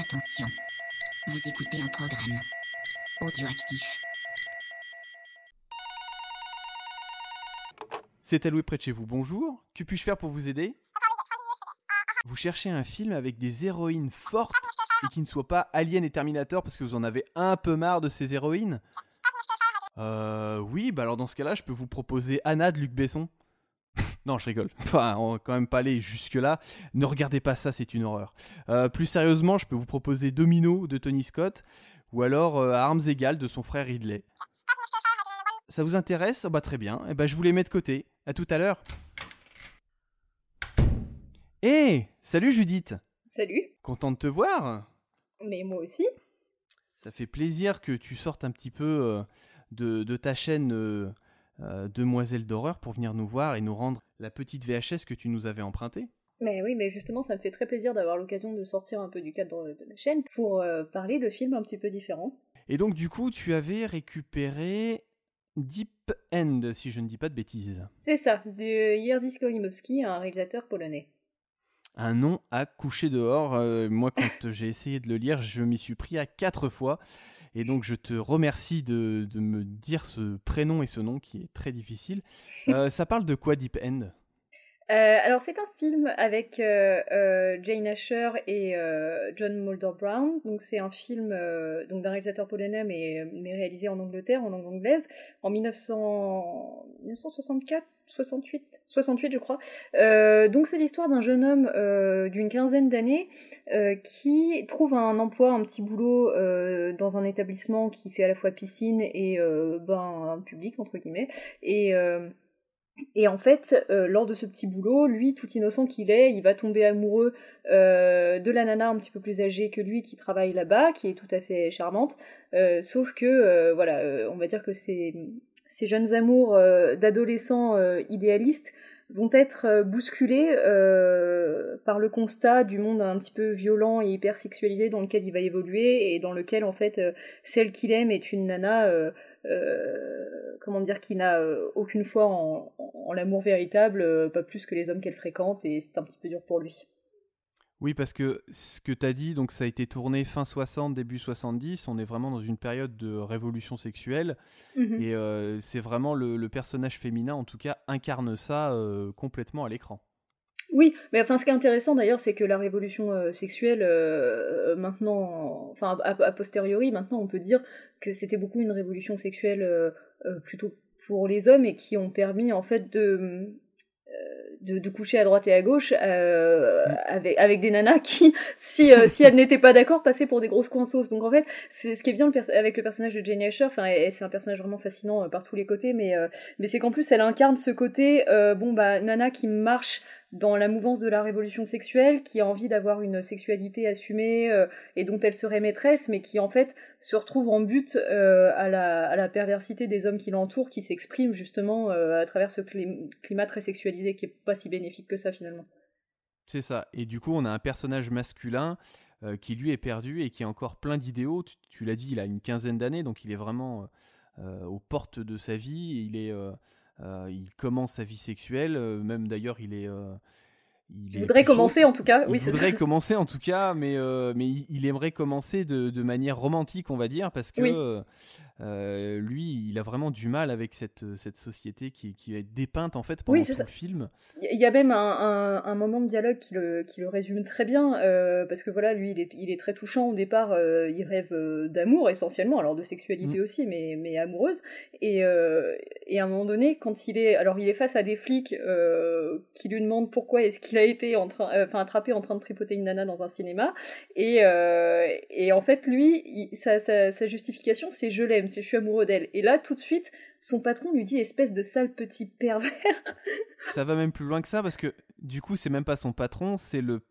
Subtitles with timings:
[0.00, 0.46] Attention,
[1.26, 2.40] vous écoutez un programme
[3.20, 4.00] audioactif.
[8.22, 9.62] C'est alloué près de chez vous, bonjour.
[9.74, 10.74] Que puis-je faire pour vous aider?
[12.24, 14.54] Vous cherchez un film avec des héroïnes fortes
[15.04, 17.76] et qui ne soient pas Alien et Terminator parce que vous en avez un peu
[17.76, 18.80] marre de ces héroïnes?
[19.98, 23.28] Euh oui, bah alors dans ce cas-là, je peux vous proposer Anna de Luc Besson.
[24.26, 24.68] Non, je rigole.
[24.80, 26.60] Enfin, on va quand même pas aller jusque-là.
[26.94, 28.34] Ne regardez pas ça, c'est une horreur.
[28.68, 31.62] Euh, plus sérieusement, je peux vous proposer Domino de Tony Scott
[32.12, 34.22] ou alors euh, À Armes égales de son frère Ridley.
[35.68, 36.46] Ça vous intéresse?
[36.46, 37.00] Bah très bien.
[37.08, 38.06] Et bah je vous les mets de côté.
[38.26, 38.82] À tout à l'heure.
[41.62, 42.94] Hé Salut Judith
[43.36, 43.62] Salut.
[43.82, 44.90] Content de te voir
[45.44, 46.06] Mais moi aussi.
[46.96, 49.22] Ça fait plaisir que tu sortes un petit peu euh,
[49.70, 51.10] de, de ta chaîne euh,
[51.60, 55.28] euh, Demoiselle d'horreur pour venir nous voir et nous rendre la petite VHS que tu
[55.28, 56.06] nous avais empruntée.
[56.40, 59.20] Mais oui, mais justement, ça me fait très plaisir d'avoir l'occasion de sortir un peu
[59.20, 62.38] du cadre de la chaîne pour euh, parler de films un petit peu différents.
[62.68, 65.04] Et donc du coup, tu avais récupéré
[65.56, 67.86] Deep End, si je ne dis pas de bêtises.
[68.04, 71.08] C'est ça, de Jerzy Skolimowski, un réalisateur polonais.
[71.96, 73.54] Un nom à coucher dehors.
[73.54, 76.98] Euh, moi, quand j'ai essayé de le lire, je m'y suis pris à quatre fois.
[77.54, 81.52] Et donc, je te remercie de, me dire ce prénom et ce nom qui est
[81.52, 82.22] très difficile.
[82.68, 84.10] Euh, ça parle de quoi, Deep End?
[84.90, 88.74] Euh, alors c'est un film avec euh, euh, Jane Asher et
[89.36, 90.40] John Mulder Brown.
[90.44, 91.28] Donc c'est un film
[91.88, 95.02] donc d'un réalisateur polonais mais, réalisé en Angleterre en langue anglaise
[95.42, 99.58] en 1900 1964 68 68 je crois.
[100.48, 101.70] Donc c'est l'histoire d'un jeune homme
[102.30, 103.28] d'une quinzaine d'années
[104.02, 106.32] qui trouve un emploi, un petit boulot
[106.94, 109.38] dans un établissement qui fait à la fois piscine et
[109.86, 111.28] ben un public entre guillemets
[111.62, 111.94] et
[113.14, 116.42] et en fait, euh, lors de ce petit boulot, lui, tout innocent qu'il est, il
[116.42, 117.34] va tomber amoureux
[117.70, 121.08] euh, de la nana un petit peu plus âgée que lui qui travaille là-bas, qui
[121.08, 122.16] est tout à fait charmante.
[122.54, 125.14] Euh, sauf que, voilà, on va dire que ces,
[125.66, 126.58] ces jeunes amours
[126.98, 128.72] d'adolescents idéalistes
[129.12, 130.54] vont être bousculés
[131.84, 135.32] par le constat du monde un petit peu violent et hyper sexualisé dans lequel il
[135.32, 137.00] va évoluer et dans lequel en fait
[137.44, 138.90] celle qu'il aime est une nana
[140.60, 144.74] comment dire qui n'a euh, aucune foi en, en l'amour véritable euh, pas plus que
[144.74, 146.86] les hommes qu'elle fréquente et c'est un petit peu dur pour lui
[147.80, 150.94] Oui, parce que ce que tu as dit, donc ça a été tourné fin 60,
[150.94, 151.88] début 70.
[151.88, 154.36] On est vraiment dans une période de révolution sexuelle.
[154.76, 155.00] Mhm.
[155.00, 159.64] Et euh, c'est vraiment le, le personnage féminin, en tout cas, incarne ça euh, complètement
[159.64, 160.00] à l'écran.
[160.72, 164.76] Oui, mais enfin, ce qui est intéressant d'ailleurs, c'est que la révolution euh, sexuelle, euh,
[164.76, 167.60] maintenant, enfin, a, a posteriori, maintenant, on peut dire
[168.00, 169.90] que c'était beaucoup une révolution sexuelle euh,
[170.44, 170.74] plutôt
[171.06, 173.48] pour les hommes et qui ont permis, en fait, de,
[174.60, 178.92] de, de coucher à droite et à gauche euh, avec, avec des nanas qui, si,
[178.92, 181.08] euh, si elles n'étaient pas d'accord, passaient pour des grosses coinsos.
[181.08, 183.64] Donc en fait, c'est ce qui est bien le avec le personnage de Jane Asher,
[183.64, 186.14] enfin, c'est un personnage vraiment fascinant euh, par tous les côtés, mais,
[186.58, 188.24] mais c'est qu'en plus, elle incarne ce côté,
[188.56, 190.02] bon, bah, nana qui marche
[190.32, 194.66] dans la mouvance de la révolution sexuelle, qui a envie d'avoir une sexualité assumée euh,
[194.94, 198.68] et dont elle serait maîtresse, mais qui en fait se retrouve en but euh, à,
[198.68, 202.60] la, à la perversité des hommes qui l'entourent, qui s'expriment justement euh, à travers ce
[202.60, 205.66] clim- climat très sexualisé qui est pas si bénéfique que ça finalement.
[206.46, 206.88] C'est ça.
[206.92, 208.76] Et du coup, on a un personnage masculin
[209.40, 211.42] qui, lui, est perdu et qui a encore plein d'idéaux.
[211.42, 213.88] Tu, tu l'as dit, il a une quinzaine d'années, donc il est vraiment
[214.38, 216.08] aux portes de sa vie.
[216.08, 216.32] Il, est,
[217.28, 218.76] il commence sa vie sexuelle.
[218.76, 219.88] euh, même d'ailleurs, il est.
[221.12, 221.44] il puceau.
[221.44, 222.24] commencer en tout cas.
[222.26, 226.02] Il Oui, voudrait commencer en tout cas, mais, euh, mais il, aimerait commencer de, de
[226.02, 227.72] manière romantique, on va dire, parce que Oui.
[227.74, 228.02] euh,
[228.62, 232.94] euh, lui, il a vraiment du mal avec cette, cette société qui, qui est dépeinte
[232.94, 233.62] en fait pendant Oui, tout ça.
[233.62, 234.10] le film.
[234.42, 237.42] Il y a même un, un, un moment de dialogue qui le, qui le résume
[237.44, 240.50] très bien, euh, parce que voilà, lui, il est, il est très touchant au départ,
[240.60, 241.32] il rêve
[241.70, 243.42] d'amour essentiellement, alors de sexualité Mm.
[243.42, 244.60] aussi, mais, mais amoureuse,
[245.00, 245.20] et,
[246.06, 248.54] et à un moment donné, quand il est, alors il est face à des flics
[249.54, 252.34] qui lui demandent pourquoi est-ce qu'il a été en train, euh, enfin attrapé en train
[252.34, 253.74] de tripoter une nana dans un cinéma,
[254.16, 258.62] et, euh, et en fait, lui, il- sa, sa, sa justification, c'est je l'aime, c'est
[258.62, 260.10] je suis amoureux d'elle, et là, tout de suite,
[260.40, 262.70] son patron lui dit espèce de sale petit pervers.
[263.74, 266.12] Ça va même plus loin que ça parce que du coup, c'est même pas son
[266.14, 267.02] patron, c'est le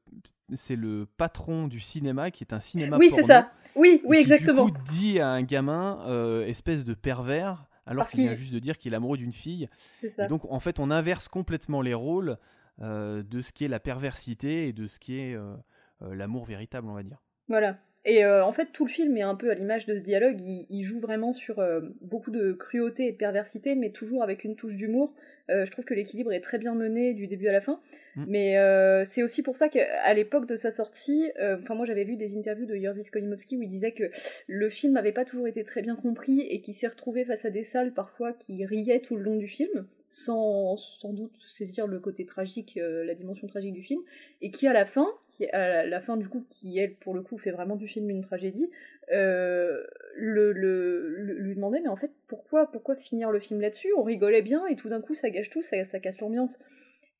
[0.55, 3.51] c'est le patron du cinéma qui est un cinéma oui, c'est ça.
[3.75, 4.65] Oui, oui, qui, exactement.
[4.65, 8.57] Du coup, dit à un gamin euh, espèce de pervers alors qu'il vient juste de
[8.59, 9.69] dire qu'il est amoureux d'une fille.
[10.01, 10.25] C'est ça.
[10.25, 12.37] Et donc, en fait, on inverse complètement les rôles
[12.81, 15.53] de ce qui est la perversité et de ce qui est euh,
[16.01, 17.21] euh, l'amour véritable, on va dire.
[17.47, 17.77] Voilà.
[18.05, 20.39] Et Et en fait, tout le film est un peu à l'image de ce dialogue.
[20.39, 21.61] Il, joue vraiment sur
[21.99, 25.13] beaucoup de cruauté et de perversité, mais toujours avec une touche d'humour.
[25.49, 27.81] je trouve que l'équilibre est très bien mené du début à la fin.
[28.15, 28.25] Mm.
[28.29, 31.29] Mais c'est aussi pour ça qu'à l'époque de sa sortie,
[31.61, 34.09] enfin moi j'avais lu des interviews de Jerzy Skolimowski où il disait que
[34.47, 37.49] le film n'avait pas toujours été très bien compris et qu'il s'est retrouvé face à
[37.49, 41.99] des salles parfois qui riaient tout le long du film sans sans doute saisir le
[41.99, 44.01] côté tragique, euh, la dimension tragique du film,
[44.41, 47.21] et qui à la fin, qui à la fin du coup, qui elle pour le
[47.21, 48.69] coup fait vraiment du film une tragédie,
[49.11, 49.83] euh,
[50.15, 53.93] le, lui demandait mais en fait pourquoi pourquoi finir le film là-dessus?
[53.97, 56.59] On rigolait bien et tout d'un coup ça gâche tout, ça, ça casse l'ambiance.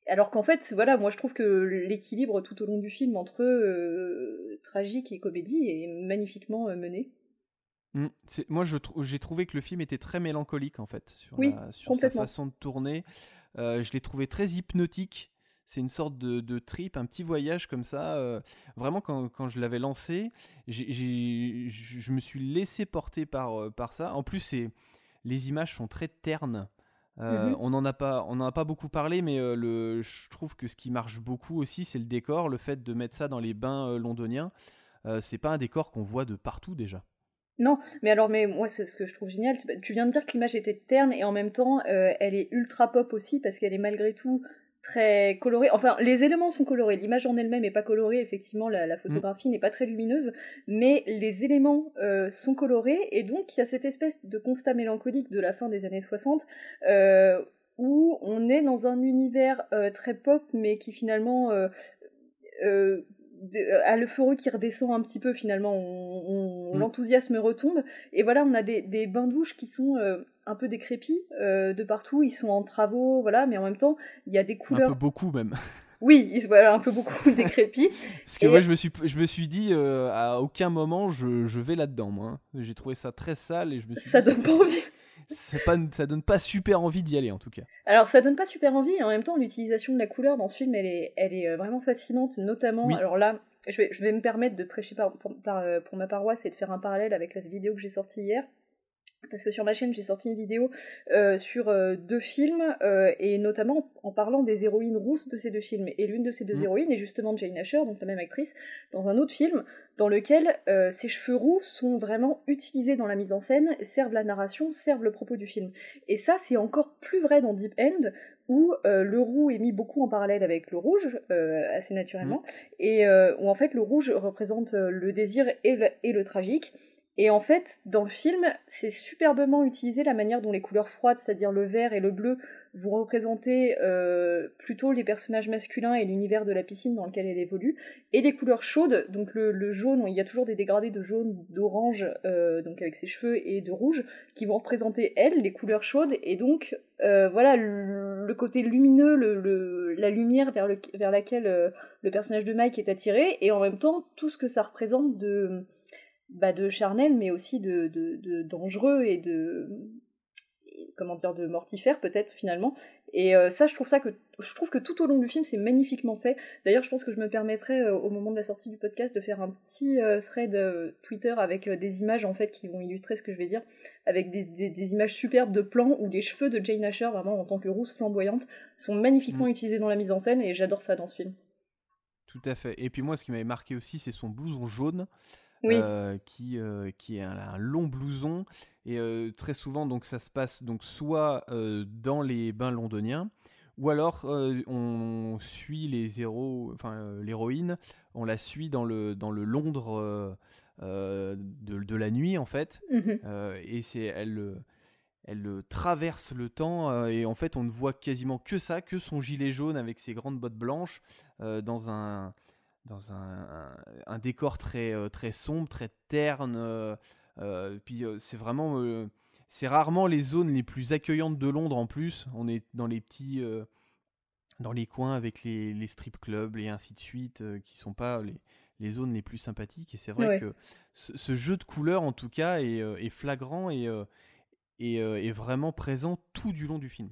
[0.06, 3.42] Alors qu'en fait, voilà, moi je trouve que l'équilibre tout au long du film entre
[3.44, 7.10] euh, tragique et comédie est magnifiquement mené.
[7.94, 8.06] Mmh,
[8.48, 12.52] moi, j'ai trouvé que le film était très mélancolique en fait sur, sa façon de
[12.60, 13.04] tourner.
[13.58, 15.32] Euh, je l'ai trouvé très hypnotique.
[15.66, 18.16] C'est une sorte de, trip, un petit voyage comme ça.
[18.16, 18.40] Euh,
[18.76, 20.32] vraiment, quand, je l'avais lancé,
[20.66, 24.14] je me suis laissé porter par, euh, par ça.
[24.14, 24.54] En plus,
[25.24, 26.68] les images sont très ternes.
[27.16, 30.66] Mmh on n'en a pas, on a pas beaucoup parlé, mais le, je trouve que
[30.68, 33.52] ce qui marche beaucoup aussi, c'est le décor, le fait de mettre ça dans les
[33.52, 34.52] bains londoniens.
[35.20, 37.04] c'est pas un décor qu'on voit de partout déjà.
[37.60, 40.32] Non, mais alors, mais moi, ce que je trouve génial, tu viens de dire que
[40.32, 43.74] l'image était terne et en même temps, euh, elle est ultra pop aussi parce qu'elle
[43.74, 44.42] est malgré tout
[44.82, 45.68] très colorée.
[45.70, 48.98] Enfin, les éléments sont colorés, l'image en elle-même n'est pas colorée, effectivement, la, mm.
[48.98, 50.32] photographie n'est pas très lumineuse,
[50.66, 54.72] mais les éléments euh, sont colorés et donc il y a cette espèce de constat
[54.72, 56.46] mélancolique de la fin des années 60
[56.88, 57.42] euh,
[57.76, 59.62] où on est dans un univers
[59.94, 61.50] très pop mais qui finalement
[62.62, 63.00] euh,
[63.84, 66.78] à l'euphorie qui redescend un petit peu finalement, on, mm.
[66.78, 67.82] l'enthousiasme retombe
[68.12, 71.84] et voilà on a des, bains douches qui sont euh, un peu décrépits euh, de
[71.84, 73.96] partout, ils sont en travaux voilà, mais en même temps
[74.26, 74.90] il y a des couleurs.
[74.90, 75.54] Un peu beaucoup même.
[76.02, 77.90] Oui, voilà, un peu beaucoup décrépits.
[78.24, 81.60] Parce que moi je me suis, je me suis dit à aucun moment je, je
[81.60, 82.40] vais là-dedans moi.
[82.54, 82.60] Hein.
[82.60, 84.08] J'ai trouvé ça très sale et je me suis.
[84.08, 84.82] Ça donne pas envie
[85.64, 87.62] pas, ça donne pas super envie d'y aller en tout cas.
[87.86, 90.48] Alors ça donne pas super envie et en même temps l'utilisation de la couleur dans
[90.48, 93.38] ce film elle est, elle est euh, vraiment fascinante, notamment alors là
[93.68, 96.50] je vais, je vais me permettre de prêcher par, pour, euh, pour ma paroisse et
[96.50, 98.44] de faire un parallèle avec la vidéo que j'ai sortie hier
[99.28, 100.70] parce que sur ma chaîne j'ai sorti une vidéo
[101.12, 105.50] euh, sur euh, deux films euh, et notamment en parlant des héroïnes rousses de ces
[105.50, 106.64] deux films et l'une de ces deux mm.
[106.64, 108.54] héroïnes est justement Jane Asher donc la même actrice
[108.92, 109.64] dans un autre film
[109.98, 110.56] dans lequel
[110.92, 115.04] ses cheveux roux sont vraiment utilisés dans la mise en scène servent la narration servent
[115.04, 115.70] le propos du film
[116.08, 118.10] et ça c'est encore plus vrai dans Deep End
[118.48, 122.72] où le roux est mis beaucoup en parallèle avec le rouge, assez naturellement, mm.
[122.80, 123.08] et
[123.38, 126.72] où en fait le rouge représente le désir et le tragique,
[127.22, 131.18] et en fait, dans le film, c'est superbement utilisé la manière dont les couleurs froides,
[131.18, 132.38] c'est-à-dire le vert et le bleu,
[132.72, 137.36] vont représenter euh, plutôt les personnages masculins et l'univers de la piscine dans lequel elle
[137.36, 137.76] évolue,
[138.14, 141.36] et les couleurs chaudes, donc le, jaune, il y a toujours des dégradés de jaune,
[141.50, 144.02] d'orange, euh, donc avec ses cheveux, et de rouge,
[144.34, 146.74] qui vont représenter elle, les couleurs chaudes, et donc
[147.04, 149.14] euh, voilà le, côté lumineux,
[149.98, 154.06] la lumière vers, vers laquelle le personnage de Mike est attiré, et en même temps
[154.16, 155.66] tout ce que ça représente de
[156.30, 159.68] bah, de charnel, mais aussi de, de, dangereux et de
[160.96, 162.74] comment dire de mortifère peut-être finalement.
[163.12, 165.44] Et euh, ça, je trouve ça que je trouve que tout au long du film,
[165.44, 166.36] c'est magnifiquement fait.
[166.64, 169.14] D'ailleurs, je pense que je me permettrai euh, au moment de la sortie du podcast
[169.14, 170.56] de faire un petit euh, thread
[171.02, 173.62] Twitter avec des images en fait qui vont illustrer ce que je vais dire,
[174.06, 177.44] avec des, des, images superbes de plans où les cheveux de Jane Asher, vraiment en
[177.44, 179.50] tant que rousse flamboyante, sont magnifiquement mm.
[179.50, 181.34] utilisés dans la mise en scène et j'adore ça dans ce film.
[182.26, 182.74] Tout à fait.
[182.78, 185.06] Et puis moi, ce qui m'avait marqué aussi, c'est son blouson jaune.
[185.64, 188.44] Euh, qui, euh, qui est un, long blouson.
[188.86, 193.30] Et euh, très souvent, donc, ça se passe donc, soit dans les bains londoniens,
[193.78, 197.76] ou alors on suit les héros, enfin l'héroïne,
[198.14, 200.36] on la suit dans le, dans le Londres
[200.80, 202.80] de, de, la nuit en fait.
[202.90, 203.10] Mmh
[203.62, 204.62] et c'est elle
[205.24, 209.20] elle traverse le temps et en fait on ne voit quasiment que ça, que son
[209.20, 211.02] gilet jaune avec ses grandes bottes blanches
[211.38, 212.34] dans un
[212.86, 216.56] dans un, décor très, euh, très sombre, très terne.
[216.56, 216.96] Euh,
[217.38, 218.82] euh, puis c'est vraiment,
[219.48, 222.26] c'est rarement les zones les plus accueillantes de Londres en plus.
[222.34, 223.42] On est dans les petits,
[224.58, 228.22] dans les coins avec les, les, strip clubs et ainsi de suite, qui sont pas
[228.22, 228.40] les,
[228.80, 229.94] les zones les plus sympathiques.
[229.94, 230.54] Et c'est vrai que
[230.92, 233.88] ce, jeu de couleurs, en tout cas, est, est flagrant et,
[234.78, 237.10] et est vraiment présent tout du long du film.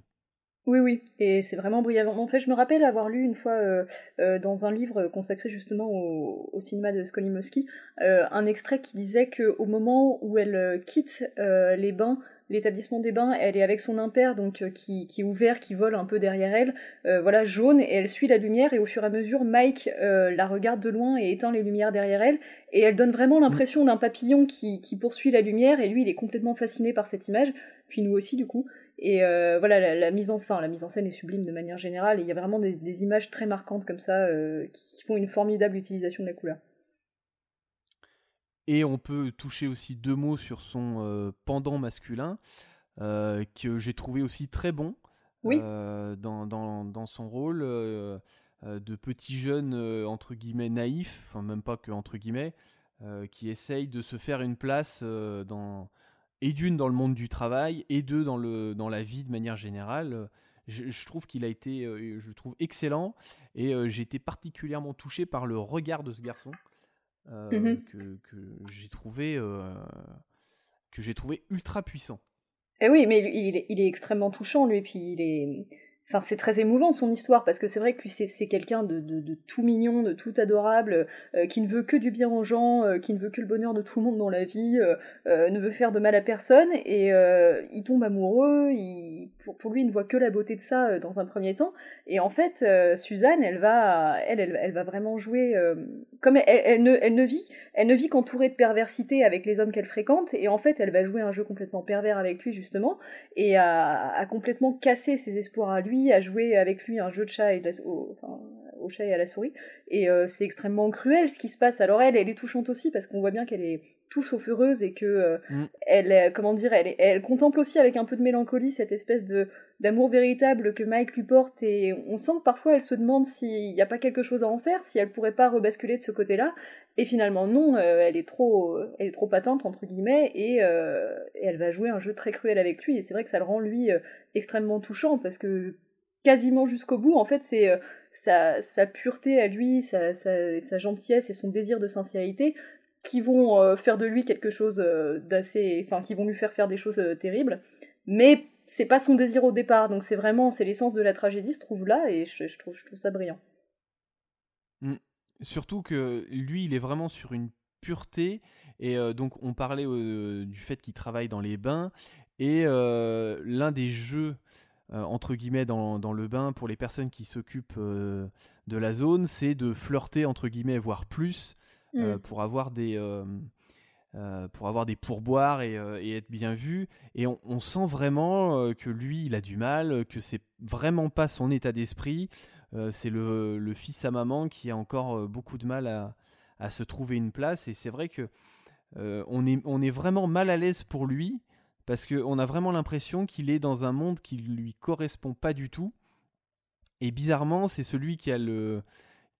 [0.68, 2.14] Oui, oui, et c'est vraiment brillant.
[2.14, 3.84] En fait, je me rappelle avoir lu une fois euh,
[4.20, 7.66] euh, dans un livre consacré justement au, cinéma de Skolimowski,
[8.02, 12.18] euh, un extrait qui disait qu'au moment où elle quitte les bains
[12.50, 15.94] l'établissement des bains, elle est avec son impère, donc qui, qui, est ouvert, qui vole
[15.94, 16.74] un peu derrière elle,
[17.20, 20.46] voilà, jaune, et elle suit la lumière, et au fur et à mesure, Mike la
[20.46, 22.38] regarde de loin et éteint les lumières derrière elle,
[22.72, 26.08] et elle donne vraiment l'impression d'un papillon qui, qui, poursuit la lumière, et lui, il
[26.08, 27.52] est complètement fasciné par cette image,
[27.88, 28.66] puis nous aussi, du coup.
[29.00, 31.78] Et euh, voilà, la, mise en, enfin, la mise en scène est sublime de manière
[31.78, 35.16] générale, et il y a vraiment des, images très marquantes comme ça euh, qui, font
[35.16, 36.56] une formidable utilisation de la couleur.
[38.66, 42.38] Et on peut toucher aussi deux mots sur son euh, pendant masculin,
[42.98, 44.96] que j'ai trouvé aussi très bon
[45.44, 49.72] dans, dans, dans, son rôle de petit jeune,
[50.04, 52.54] entre guillemets, naïf, enfin même pas que entre guillemets,
[53.30, 55.88] qui essaye de se faire une place dans
[56.40, 59.30] et d'une dans le monde du travail et deux dans, le, dans la vie de
[59.30, 60.28] manière générale.
[60.66, 63.14] Je, trouve qu'il a été, euh, je trouve excellent
[63.54, 66.50] et euh, j'ai été particulièrement touché par le regard de ce garçon
[67.30, 67.82] euh, mhm.
[67.84, 68.36] que, que
[68.70, 69.40] j'ai trouvé
[70.90, 72.20] que j'ai trouvé ultra puissant.
[72.80, 75.66] Et eh oui, mais il est, il est extrêmement touchant lui, puis il est
[76.10, 79.62] Enfin, c'est très émouvant son histoire parce que c'est vrai que c'est quelqu'un de, tout
[79.62, 83.12] mignon, de tout adorable, euh, qui ne veut que du bien aux gens, euh, qui
[83.12, 84.78] ne veut que le bonheur de tout le monde dans la vie,
[85.26, 87.10] euh, ne veut faire de mal à personne et
[87.72, 88.70] il tombe amoureux.
[89.44, 91.74] Pour, pour, lui, il ne voit que la beauté de ça dans un premier temps.
[92.06, 92.64] Et en fait,
[92.96, 95.54] Suzanne, elle va, elle, elle, va vraiment jouer
[96.20, 99.72] comme elle, ne, elle ne vit, elle ne vit qu'entourée de perversité avec les hommes
[99.72, 102.98] qu'elle fréquente et en fait, elle va jouer un jeu complètement pervers avec lui justement
[103.36, 107.24] et à, à complètement casser ses espoirs à lui à jouer avec lui un jeu
[107.24, 108.16] de chat et au,
[108.88, 109.52] chat et à la souris.
[109.88, 111.80] Et euh, c'est extrêmement cruel ce qui se passe.
[111.80, 114.82] Alors elle, elle est touchante aussi parce qu'on voit bien qu'elle est tout sauf heureuse
[114.82, 115.64] et que euh, mm.
[115.86, 119.48] elle, comment dire, elle, elle contemple aussi avec un peu de mélancolie cette espèce de
[119.80, 123.74] d'amour véritable que Mike lui porte et on sent que parfois elle se demande s'il
[123.74, 126.10] n'y a pas quelque chose à en faire, si elle pourrait pas rebasculer de ce
[126.10, 126.52] côté-là.
[126.96, 131.44] Et finalement non, euh, elle est trop, elle est trop patente entre guillemets et, et,
[131.46, 133.44] elle va jouer un jeu très cruel avec lui et c'est vrai que ça le
[133.44, 133.90] rend lui
[134.34, 135.76] extrêmement touchant parce que
[136.22, 137.16] quasiment jusqu'au bout.
[137.16, 137.78] En fait, c'est euh,
[138.12, 140.12] sa, pureté à lui, sa,
[140.78, 142.54] gentillesse et son désir de sincérité
[143.02, 145.84] qui vont euh, faire de lui quelque chose euh, d'assez.
[145.86, 147.62] Enfin, qui vont lui faire faire des choses terribles.
[148.06, 150.50] Mais c'est pas son désir au départ, donc c'est vraiment.
[150.50, 153.38] C'est l'essence de la tragédie, se trouve là, et je, trouve, ça brillant.
[154.80, 154.94] Mmh.
[155.42, 158.42] Surtout que lui, il est vraiment sur une pureté.
[158.80, 161.90] Et donc, on parlait du fait qu'il travaille dans les bains.
[162.38, 164.36] Et l'un des jeux
[164.92, 168.26] euh, entre guillemets dans, dans, le bain pour les personnes qui s'occupent euh,
[168.68, 171.56] de la zone, c'est de flirter entre guillemets, voire plus,
[171.94, 172.20] euh, mm.
[172.20, 172.98] pour avoir des
[174.52, 176.88] pour avoir des pourboires et, et, être bien vu.
[177.14, 181.28] Et on, on sent vraiment que lui, il a du mal, que c'est vraiment pas
[181.28, 182.28] son état d'esprit.
[182.90, 186.16] c'est le, le, fils à maman qui a encore beaucoup de mal à,
[186.58, 187.68] à se trouver une place.
[187.68, 188.28] Et c'est vrai que
[188.96, 191.40] on, est, on est vraiment mal à l'aise pour lui
[191.88, 195.70] parce qu'on a vraiment l'impression qu'il est dans un monde qui lui correspond pas du
[195.70, 195.94] tout.
[197.00, 198.82] Et bizarrement, c'est celui qui a, le,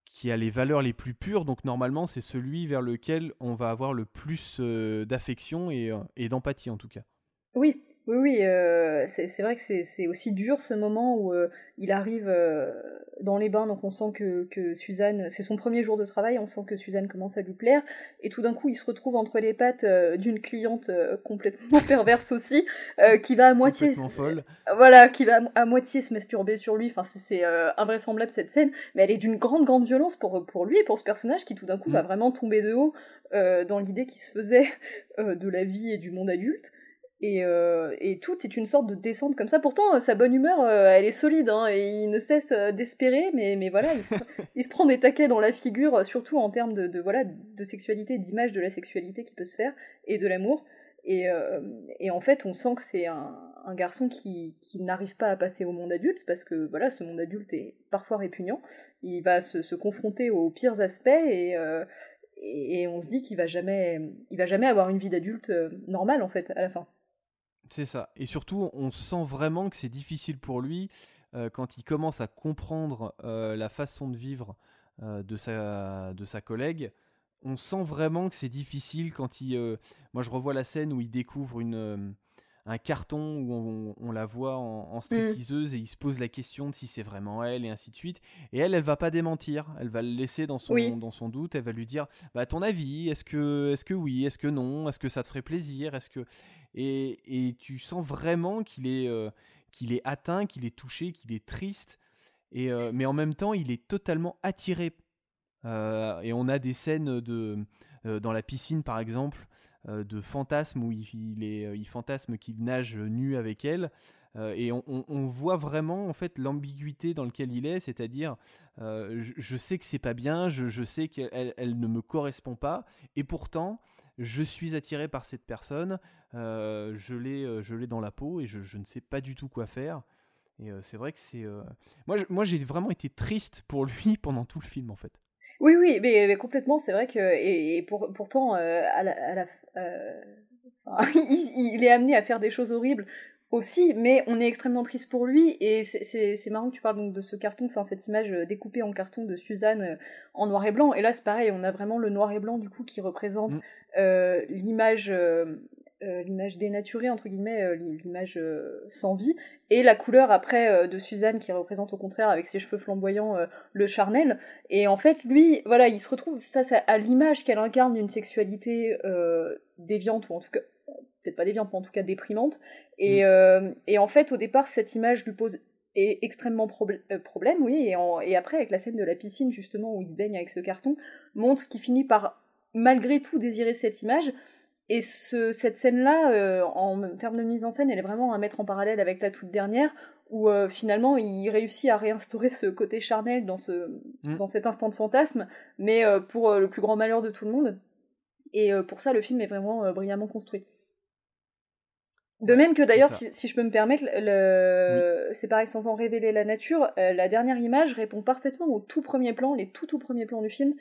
[0.03, 3.69] qui a les valeurs les plus pures, donc normalement, c'est celui vers lequel on va
[3.69, 7.03] avoir le plus euh, d'affection euh, et d'empathie en tout cas.
[7.53, 11.47] Oui, oui, oui, euh, c'est vrai que c'est aussi dur ce moment où euh,
[11.77, 12.71] il arrive euh,
[13.21, 16.39] dans les bains, donc on sent que, que Suzanne, c'est son premier jour de travail,
[16.39, 17.83] on sent que Suzanne commence à lui plaire,
[18.23, 19.85] et tout d'un coup il se retrouve entre les pattes
[20.17, 20.89] d'une cliente
[21.23, 22.65] complètement perverse aussi,
[23.21, 24.43] qui va à moitié, folle.
[24.75, 26.87] voilà, qui va à, moitié se masturber sur lui.
[26.87, 27.43] Enfin, c'est
[27.77, 30.97] invraisemblable cette scène, mais elle est d'une grande grande violence pour pour lui et pour
[30.97, 32.05] ce personnage qui tout d'un coup va mm.
[32.07, 32.91] vraiment tomber de haut
[33.33, 34.67] dans l'idée qu'il se faisait
[35.19, 36.71] de la vie et du monde adulte.
[37.21, 39.59] Et, euh, et, tout est une sorte de descente comme ça.
[39.59, 43.31] Pourtant, sa bonne humeur, euh, elle est solide, hein, et il ne cesse euh, d'espérer,
[43.33, 43.89] mais, mais voilà,
[44.55, 47.63] il se, prend des taquets dans la figure, surtout en termes de, de voilà, de
[47.65, 49.73] sexualité, d'image de la sexualité qui peut se faire,
[50.05, 50.63] et de l'amour.
[51.05, 51.27] Et,
[51.99, 53.35] et, en fait, on sent que c'est un,
[53.65, 57.03] un, garçon qui, qui n'arrive pas à passer au monde adulte, parce que voilà, ce
[57.03, 58.61] monde adulte est parfois répugnant.
[59.01, 61.55] Il va se, se confronter aux pires aspects, et,
[62.43, 63.99] et on se dit qu'il va jamais,
[64.29, 65.51] il va jamais avoir une vie d'adulte
[65.87, 66.85] normale, en fait, à la fin.
[67.69, 68.09] C'est ça.
[68.15, 70.89] Et surtout, on sent vraiment que c'est difficile pour lui
[71.35, 74.55] euh, quand il commence à comprendre euh, la façon de vivre
[75.03, 76.91] euh, de, sa, de sa collègue.
[77.43, 79.77] On sent vraiment que c'est difficile quand il.
[80.13, 82.15] moi, je revois la scène où il découvre une,
[82.65, 85.01] un carton où on, la voit en, en mm.
[85.01, 87.95] stripteaseuse et il se pose la question de si c'est vraiment elle et ainsi de
[87.95, 88.21] suite.
[88.53, 89.65] Et elle, elle va pas démentir.
[89.79, 91.55] Elle va le laisser dans son, dans son doute.
[91.55, 94.47] Elle va lui dire bah, à ton avis, est-ce que, est-ce que oui, est-ce que
[94.47, 96.25] non, est-ce que ça te ferait plaisir, est-ce que
[96.75, 99.29] et, tu sens vraiment qu'il est, euh,
[99.71, 101.99] qu'il est atteint, qu'il est touché, qu'il est triste,
[102.51, 104.93] et, euh, mais en même temps il est totalement attiré.
[105.65, 107.65] Euh, et on a des scènes de,
[108.03, 109.47] dans la piscine par exemple,
[109.87, 113.91] de fantasme où il, fantasme qu'il nage nu avec elle.
[114.35, 118.37] Et on, voit vraiment en fait l'ambiguïté dans laquelle il est, c'est-à-dire
[118.77, 123.23] je, sais que c'est pas bien, je, sais qu'elle elle ne me correspond pas, et
[123.23, 123.81] pourtant
[124.17, 125.99] je suis attiré par cette personne,
[126.33, 129.49] je l'ai je l'ai dans la peau et je, je, ne sais pas du tout
[129.49, 130.03] quoi faire.
[130.61, 131.45] Et c'est vrai que c'est
[132.07, 135.19] moi moi j'ai vraiment été triste pour lui pendant tout le film en fait.
[135.59, 137.19] Oui, oui, mais, complètement, c'est vrai que.
[137.19, 138.81] Et, pour, pourtant, euh,
[139.77, 140.21] euh,
[141.15, 143.05] il, est amené à faire des choses horribles
[143.51, 145.57] aussi, mais on est extrêmement triste pour lui.
[145.59, 148.81] Et c'est marrant que tu parles donc de ce carton, enfin, cette image euh, découpée
[148.81, 149.97] en carton de Suzanne
[150.33, 150.93] en noir et blanc.
[150.93, 153.53] Et là, c'est pareil, on a vraiment le noir et blanc, du coup, qui représente
[153.53, 153.59] mm.
[154.49, 155.11] l'image
[156.01, 159.35] euh, l'image dénaturée, entre guillemets, euh, l'image euh, sans vie,
[159.69, 163.37] et la couleur après de Suzanne qui représente au contraire avec ses cheveux flamboyants
[163.73, 164.39] le charnel.
[164.71, 168.97] Et en fait, lui, voilà, il se retrouve face à, l'image qu'elle incarne d'une sexualité
[169.77, 170.61] déviante, ou en tout cas,
[171.23, 172.59] peut-être pas déviante, mais en tout cas déprimante.
[172.97, 173.75] Et, mm.
[173.87, 175.59] et en fait, au départ, cette image lui pose
[175.95, 180.09] extrêmement problème, oui, et, et, après, avec la scène de la piscine, justement, où il
[180.09, 180.95] se baigne avec ce carton,
[181.35, 182.41] montre qu'il finit par,
[182.73, 184.31] malgré tout, désirer cette image,
[184.89, 188.37] et ce, cette scène-là, euh, en termes de mise en scène, elle est vraiment à
[188.39, 189.93] mettre en parallèle avec la toute dernière,
[190.31, 193.87] où euh, finalement il réussit à réinstaurer ce côté charnel dans, ce,
[194.23, 194.35] mm.
[194.37, 195.47] dans cet instant de fantasme,
[195.77, 197.79] mais euh, pour le plus grand malheur de tout le monde.
[198.51, 200.65] Et pour ça, le film est vraiment brillamment construit.
[202.41, 205.29] De même que d'ailleurs, si, je peux me permettre, le...
[205.33, 209.33] c'est pareil sans en révéler la nature, la dernière image répond parfaitement au tout premier
[209.33, 210.73] plan, les tout tout premiers plans du film,